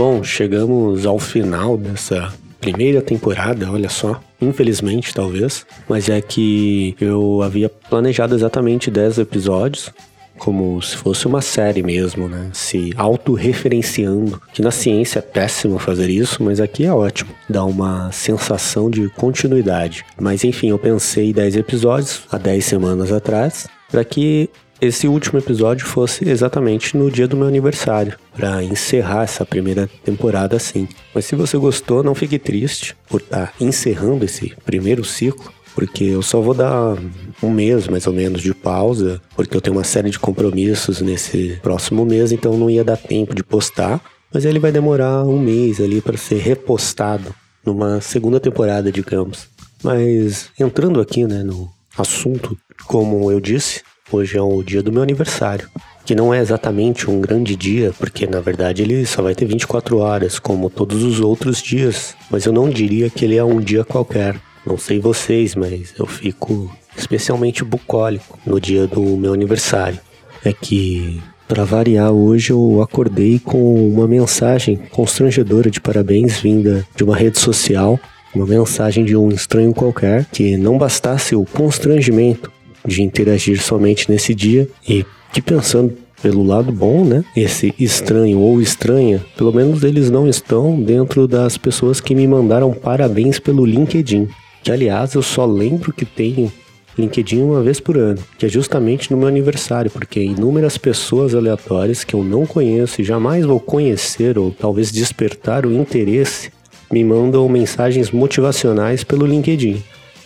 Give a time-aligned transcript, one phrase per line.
[0.00, 4.18] Bom, chegamos ao final dessa primeira temporada, olha só.
[4.40, 5.66] Infelizmente, talvez.
[5.86, 9.92] Mas é que eu havia planejado exatamente 10 episódios
[10.38, 12.48] como se fosse uma série mesmo, né?
[12.54, 14.40] Se autorreferenciando.
[14.54, 17.32] Que na ciência é péssimo fazer isso, mas aqui é ótimo.
[17.46, 20.02] Dá uma sensação de continuidade.
[20.18, 24.48] Mas enfim, eu pensei 10 episódios há 10 semanas atrás, para que
[24.80, 30.56] esse último episódio fosse exatamente no dia do meu aniversário, para encerrar essa primeira temporada
[30.56, 30.88] assim.
[31.14, 36.04] Mas se você gostou, não fique triste por estar tá encerrando esse primeiro ciclo porque
[36.04, 36.96] eu só vou dar
[37.42, 41.58] um mês mais ou menos de pausa, porque eu tenho uma série de compromissos nesse
[41.62, 44.00] próximo mês, então não ia dar tempo de postar.
[44.34, 49.46] Mas ele vai demorar um mês ali para ser repostado numa segunda temporada, digamos.
[49.82, 53.82] Mas entrando aqui, né, no assunto, como eu disse,
[54.12, 55.68] hoje é o dia do meu aniversário,
[56.04, 59.98] que não é exatamente um grande dia, porque na verdade ele só vai ter 24
[59.98, 63.84] horas, como todos os outros dias, mas eu não diria que ele é um dia
[63.84, 64.36] qualquer.
[64.66, 69.98] Não sei vocês, mas eu fico especialmente bucólico no dia do meu aniversário.
[70.44, 77.04] É que, para variar, hoje eu acordei com uma mensagem constrangedora de parabéns vinda de
[77.04, 77.98] uma rede social,
[78.34, 82.50] uma mensagem de um estranho qualquer, que não bastasse o constrangimento
[82.86, 85.92] de interagir somente nesse dia e que pensando
[86.22, 87.24] pelo lado bom, né?
[87.34, 92.72] Esse estranho ou estranha, pelo menos eles não estão dentro das pessoas que me mandaram
[92.72, 94.28] parabéns pelo LinkedIn
[94.62, 96.52] que aliás eu só lembro que tenho
[96.98, 102.04] LinkedIn uma vez por ano, que é justamente no meu aniversário, porque inúmeras pessoas aleatórias
[102.04, 106.50] que eu não conheço e jamais vou conhecer ou talvez despertar o interesse
[106.92, 109.82] me mandam mensagens motivacionais pelo LinkedIn,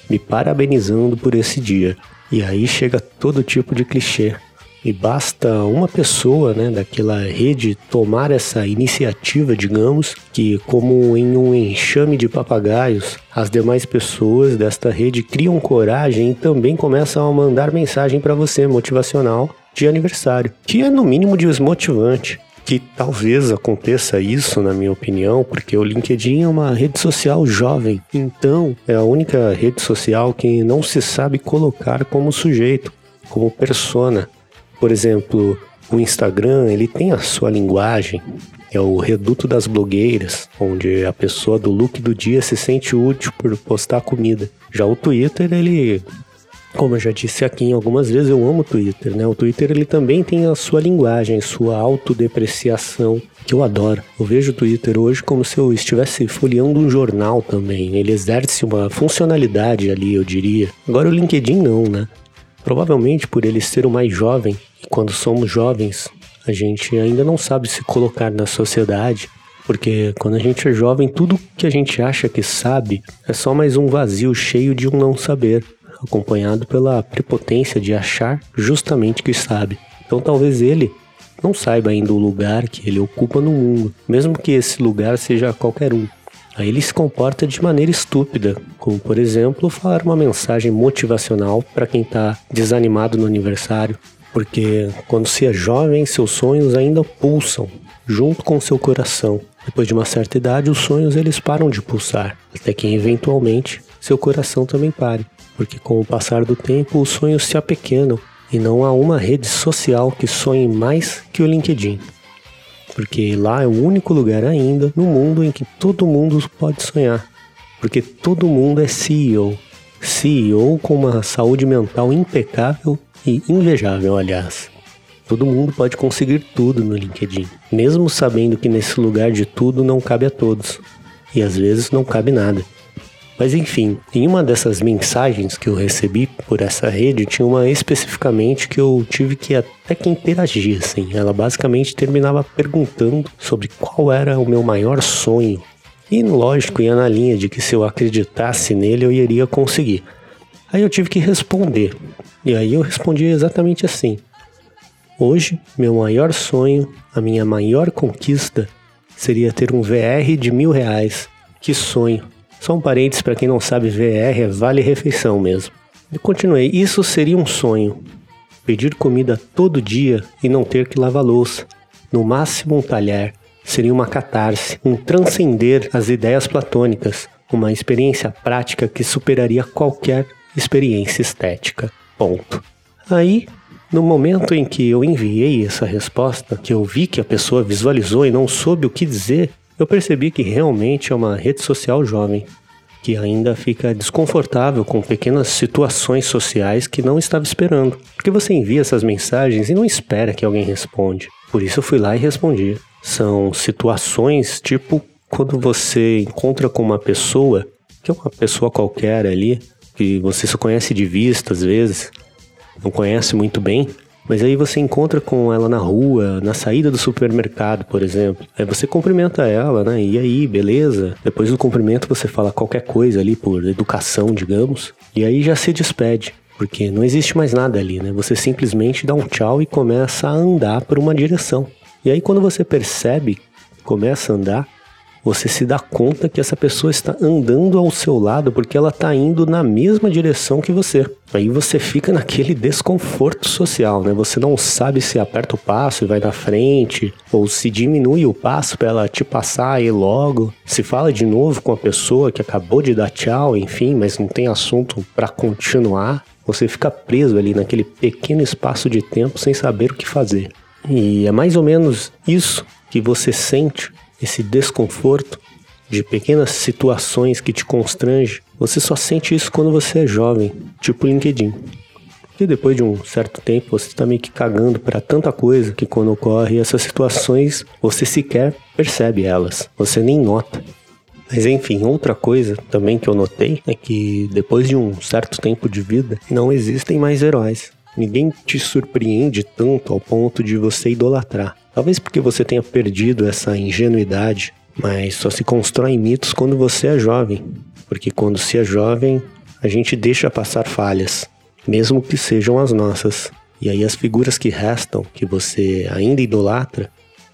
[0.09, 1.97] me parabenizando por esse dia.
[2.31, 4.35] E aí chega todo tipo de clichê.
[4.85, 11.55] E basta uma pessoa né, daquela rede tomar essa iniciativa, digamos, que, como em um
[11.55, 17.73] enxame de papagaios, as demais pessoas desta rede criam coragem e também começam a mandar
[17.73, 24.63] mensagem para você motivacional de aniversário, que é no mínimo desmotivante que talvez aconteça isso,
[24.63, 29.53] na minha opinião, porque o LinkedIn é uma rede social jovem, então é a única
[29.53, 32.93] rede social que não se sabe colocar como sujeito,
[33.29, 34.29] como persona.
[34.81, 35.59] Por exemplo,
[35.91, 38.23] o Instagram, ele tem a sua linguagem,
[38.73, 43.33] é o reduto das blogueiras, onde a pessoa do look do dia se sente útil
[43.39, 44.51] por postar comida.
[44.73, 46.03] Já o Twitter, ele
[46.77, 49.27] como eu já disse aqui algumas vezes, eu amo o Twitter, né?
[49.27, 54.03] O Twitter ele também tem a sua linguagem, sua autodepreciação, que eu adoro.
[54.19, 57.97] Eu vejo o Twitter hoje como se eu estivesse folheando um jornal também.
[57.97, 60.69] Ele exerce uma funcionalidade ali, eu diria.
[60.89, 62.09] Agora o LinkedIn não, né?
[62.65, 66.09] Provavelmente por ele ser o mais jovem, e quando somos jovens,
[66.47, 69.29] a gente ainda não sabe se colocar na sociedade,
[69.67, 73.55] porque quando a gente é jovem, tudo que a gente acha que sabe é só
[73.55, 75.65] mais um vazio cheio de um não saber,
[76.03, 79.79] acompanhado pela prepotência de achar justamente que sabe.
[80.07, 80.93] Então talvez ele
[81.43, 85.53] não saiba ainda o lugar que ele ocupa no mundo, mesmo que esse lugar seja
[85.53, 86.07] qualquer um.
[86.57, 91.87] Aí ele se comporta de maneira estúpida, como por exemplo falar uma mensagem motivacional para
[91.87, 93.99] quem está desanimado no aniversário,
[94.33, 97.69] porque quando se é jovem, seus sonhos ainda pulsam
[98.07, 99.41] junto com seu coração.
[99.65, 104.19] Depois de uma certa idade, os sonhos eles param de pulsar, até que eventualmente seu
[104.19, 108.19] coração também pare, porque com o passar do tempo os sonhos se apequenam
[108.53, 111.99] e não há uma rede social que sonhe mais que o LinkedIn
[112.95, 117.27] porque lá é o único lugar ainda no mundo em que todo mundo pode sonhar,
[117.81, 119.59] porque todo mundo é CEO.
[120.01, 124.71] CEO com uma saúde mental impecável e invejável, aliás.
[125.27, 130.01] Todo mundo pode conseguir tudo no LinkedIn, mesmo sabendo que nesse lugar de tudo não
[130.01, 130.79] cabe a todos,
[131.35, 132.63] e às vezes não cabe nada.
[133.39, 138.69] Mas enfim, em uma dessas mensagens que eu recebi por essa rede, tinha uma especificamente
[138.69, 141.09] que eu tive que até que interagir, assim.
[141.13, 145.61] Ela basicamente terminava perguntando sobre qual era o meu maior sonho.
[146.11, 150.05] E lógico, ia na linha de que se eu acreditasse nele eu iria conseguir.
[150.73, 151.97] Aí eu tive que responder.
[152.45, 154.19] E aí eu respondi exatamente assim.
[155.19, 158.69] Hoje, meu maior sonho, a minha maior conquista,
[159.17, 161.29] seria ter um VR de mil reais.
[161.61, 162.34] Que sonho!
[162.65, 165.71] Só um parênteses para quem não sabe, VR é vale refeição mesmo.
[166.11, 168.03] E continuei, isso seria um sonho.
[168.65, 171.67] Pedir comida todo dia e não ter que lavar louça.
[172.11, 173.35] No máximo um talher.
[173.63, 180.27] Seria uma catarse, um transcender as ideias platônicas, uma experiência prática que superaria qualquer
[180.57, 181.93] experiência estética.
[182.17, 182.65] Ponto.
[183.11, 183.47] Aí,
[183.93, 188.25] no momento em que eu enviei essa resposta, que eu vi que a pessoa visualizou
[188.25, 192.47] e não soube o que dizer, eu percebi que realmente é uma rede social jovem,
[193.03, 197.99] que ainda fica desconfortável com pequenas situações sociais que não estava esperando.
[198.15, 201.29] Porque você envia essas mensagens e não espera que alguém responde.
[201.51, 202.79] Por isso eu fui lá e respondi.
[203.03, 207.67] São situações tipo quando você encontra com uma pessoa,
[208.03, 209.61] que é uma pessoa qualquer ali,
[209.95, 212.11] que você só conhece de vista às vezes,
[212.83, 213.89] não conhece muito bem,
[214.29, 218.47] mas aí você encontra com ela na rua, na saída do supermercado, por exemplo.
[218.59, 220.03] Aí você cumprimenta ela, né?
[220.03, 221.15] E aí, beleza?
[221.23, 224.95] Depois do cumprimento você fala qualquer coisa ali por educação, digamos.
[225.15, 226.35] E aí já se despede.
[226.57, 228.13] Porque não existe mais nada ali, né?
[228.13, 231.67] Você simplesmente dá um tchau e começa a andar por uma direção.
[232.05, 233.39] E aí quando você percebe,
[233.83, 234.69] começa a andar,
[235.25, 239.15] você se dá conta que essa pessoa está andando ao seu lado porque ela está
[239.15, 241.07] indo na mesma direção que você.
[241.33, 244.13] Aí você fica naquele desconforto social, né?
[244.13, 248.35] Você não sabe se aperta o passo e vai na frente, ou se diminui o
[248.35, 250.53] passo para ela te passar e logo.
[250.67, 254.29] Se fala de novo com a pessoa que acabou de dar tchau, enfim, mas não
[254.29, 256.23] tem assunto para continuar.
[256.47, 260.53] Você fica preso ali naquele pequeno espaço de tempo sem saber o que fazer.
[260.87, 263.91] E é mais ou menos isso que você sente
[264.25, 265.39] esse desconforto
[265.89, 271.07] de pequenas situações que te constrange, você só sente isso quando você é jovem, tipo
[271.07, 271.55] LinkedIn.
[272.41, 275.87] E depois de um certo tempo você está meio que cagando para tanta coisa que
[275.87, 280.63] quando ocorre essas situações você sequer percebe elas, você nem nota.
[281.31, 285.69] Mas enfim, outra coisa também que eu notei é que depois de um certo tempo
[285.69, 287.73] de vida não existem mais heróis.
[287.97, 291.57] Ninguém te surpreende tanto ao ponto de você idolatrar.
[291.75, 296.99] Talvez porque você tenha perdido essa ingenuidade, mas só se constrói mitos quando você é
[296.99, 297.45] jovem.
[297.89, 299.23] Porque quando se é jovem,
[299.63, 301.29] a gente deixa passar falhas,
[301.67, 303.31] mesmo que sejam as nossas.
[303.61, 306.91] E aí as figuras que restam, que você ainda idolatra,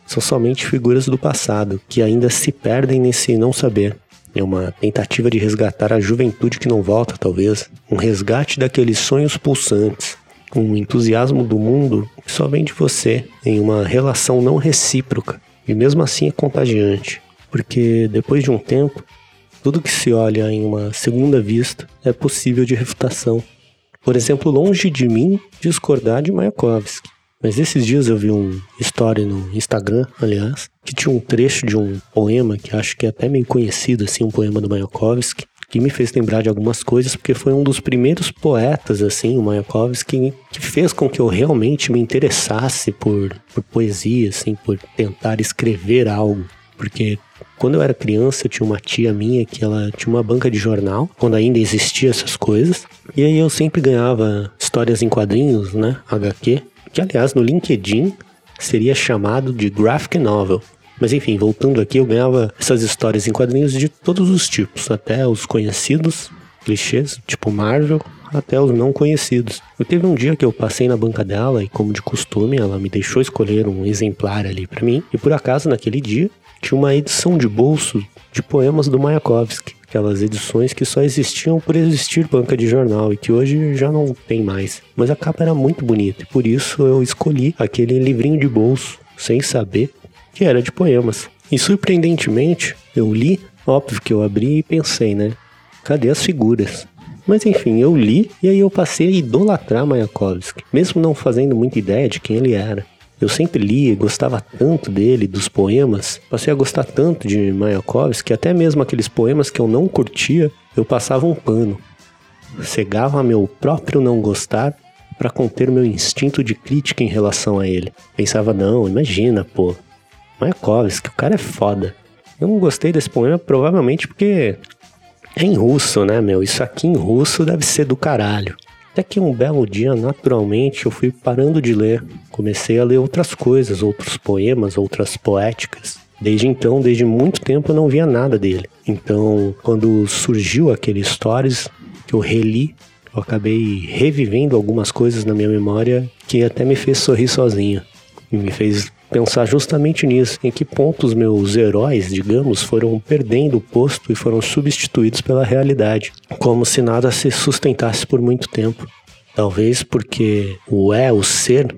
[0.07, 3.97] são somente figuras do passado, que ainda se perdem nesse não saber.
[4.35, 7.69] É uma tentativa de resgatar a juventude que não volta, talvez.
[7.91, 10.17] Um resgate daqueles sonhos pulsantes,
[10.56, 15.41] um entusiasmo do mundo só vem de você, em uma relação não recíproca.
[15.67, 17.20] E mesmo assim é contagiante,
[17.50, 19.05] porque depois de um tempo,
[19.62, 23.43] tudo que se olha em uma segunda vista é possível de refutação.
[24.02, 27.08] Por exemplo, longe de mim discordar de Mayakovsky.
[27.43, 31.75] Mas esses dias eu vi um story no Instagram, aliás, que tinha um trecho de
[31.76, 35.78] um poema que acho que é até meio conhecido, assim, um poema do Mayakovsky, que
[35.78, 40.34] me fez lembrar de algumas coisas, porque foi um dos primeiros poetas, assim, o Mayakovsky,
[40.50, 46.08] que fez com que eu realmente me interessasse por, por poesia, assim, por tentar escrever
[46.08, 46.44] algo.
[46.76, 47.19] Porque
[47.56, 50.58] quando eu era criança, eu tinha uma tia minha que ela tinha uma banca de
[50.58, 52.84] jornal, quando ainda existia essas coisas.
[53.16, 55.99] E aí eu sempre ganhava histórias em quadrinhos, né?
[56.11, 56.62] HQ,
[56.93, 58.12] que aliás no LinkedIn
[58.58, 60.61] seria chamado de graphic novel.
[61.00, 65.26] Mas enfim, voltando aqui, eu ganhava essas histórias em quadrinhos de todos os tipos, até
[65.26, 66.31] os conhecidos,
[66.64, 68.00] clichês, tipo Marvel,
[68.33, 69.62] até os não conhecidos.
[69.78, 72.78] Eu teve um dia que eu passei na banca dela e, como de costume, ela
[72.78, 75.02] me deixou escolher um exemplar ali para mim.
[75.12, 76.30] E por acaso, naquele dia,
[76.61, 79.75] tinha uma edição de bolso de poemas do Mayakovsky.
[79.88, 84.14] Aquelas edições que só existiam por existir banca de jornal e que hoje já não
[84.28, 84.83] tem mais.
[84.95, 89.00] Mas a capa era muito bonita e por isso eu escolhi aquele livrinho de bolso,
[89.16, 89.90] sem saber
[90.32, 91.28] que era de poemas.
[91.50, 95.32] E surpreendentemente, eu li, óbvio que eu abri e pensei, né?
[95.84, 96.87] Cadê as figuras?
[97.26, 101.78] Mas enfim, eu li e aí eu passei a idolatrar Mayakovsky, mesmo não fazendo muita
[101.78, 102.84] ideia de quem ele era.
[103.20, 108.28] Eu sempre li e gostava tanto dele, dos poemas, passei a gostar tanto de Mayakovsky
[108.28, 111.78] que até mesmo aqueles poemas que eu não curtia, eu passava um pano.
[112.62, 114.75] Cegava meu próprio não gostar
[115.18, 117.92] para conter meu instinto de crítica em relação a ele.
[118.16, 119.76] Pensava, não, imagina, pô,
[120.40, 121.94] Mayakovsky, o cara é foda.
[122.40, 124.56] Eu não gostei desse poema provavelmente porque
[125.37, 126.42] é em russo, né, meu?
[126.42, 128.56] Isso aqui em russo deve ser do caralho.
[128.92, 132.02] Até que um belo dia, naturalmente, eu fui parando de ler.
[132.30, 135.99] Comecei a ler outras coisas, outros poemas, outras poéticas.
[136.20, 138.68] Desde então, desde muito tempo, eu não via nada dele.
[138.87, 141.68] Então, quando surgiu aquele Stories,
[142.06, 142.75] que eu reli,
[143.14, 147.82] eu acabei revivendo algumas coisas na minha memória que até me fez sorrir sozinho.
[148.30, 153.57] E me fez pensar justamente nisso, em que ponto os meus heróis, digamos, foram perdendo
[153.57, 158.87] o posto e foram substituídos pela realidade, como se nada se sustentasse por muito tempo.
[159.35, 161.75] Talvez porque o é, o ser,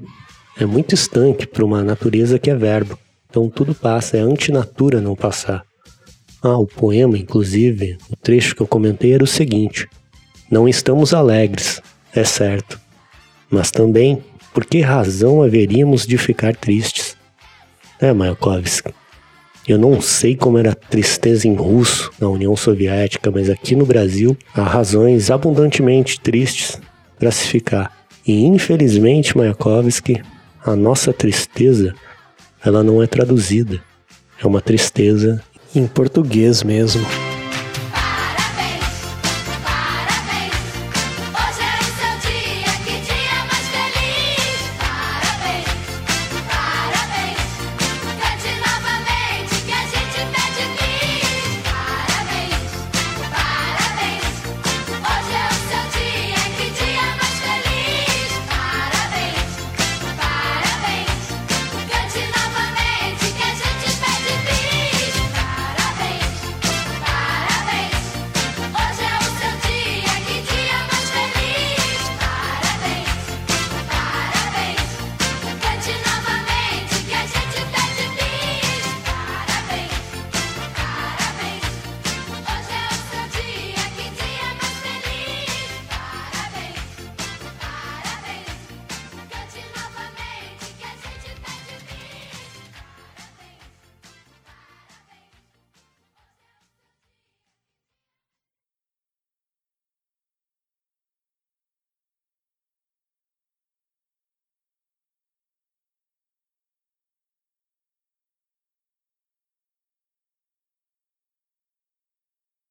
[0.59, 2.99] é muito estanque para uma natureza que é verbo.
[3.29, 5.65] Então tudo passa, é antinatura não passar.
[6.43, 9.89] Ah, o poema, inclusive, o trecho que eu comentei era o seguinte:
[10.51, 11.81] Não estamos alegres,
[12.15, 12.81] é certo,
[13.49, 14.23] mas também
[14.53, 17.02] por que razão haveríamos de ficar tristes?
[18.03, 18.93] É, Mayakovsky.
[19.67, 23.87] Eu não sei como era a tristeza em russo na União Soviética, mas aqui no
[23.87, 26.81] Brasil há razões abundantemente tristes
[27.17, 27.97] para se ficar.
[28.27, 30.21] E infelizmente, Mayakovsky,
[30.67, 31.95] a nossa tristeza,
[32.65, 33.81] ela não é traduzida.
[34.43, 35.41] É uma tristeza
[35.73, 37.07] em português mesmo.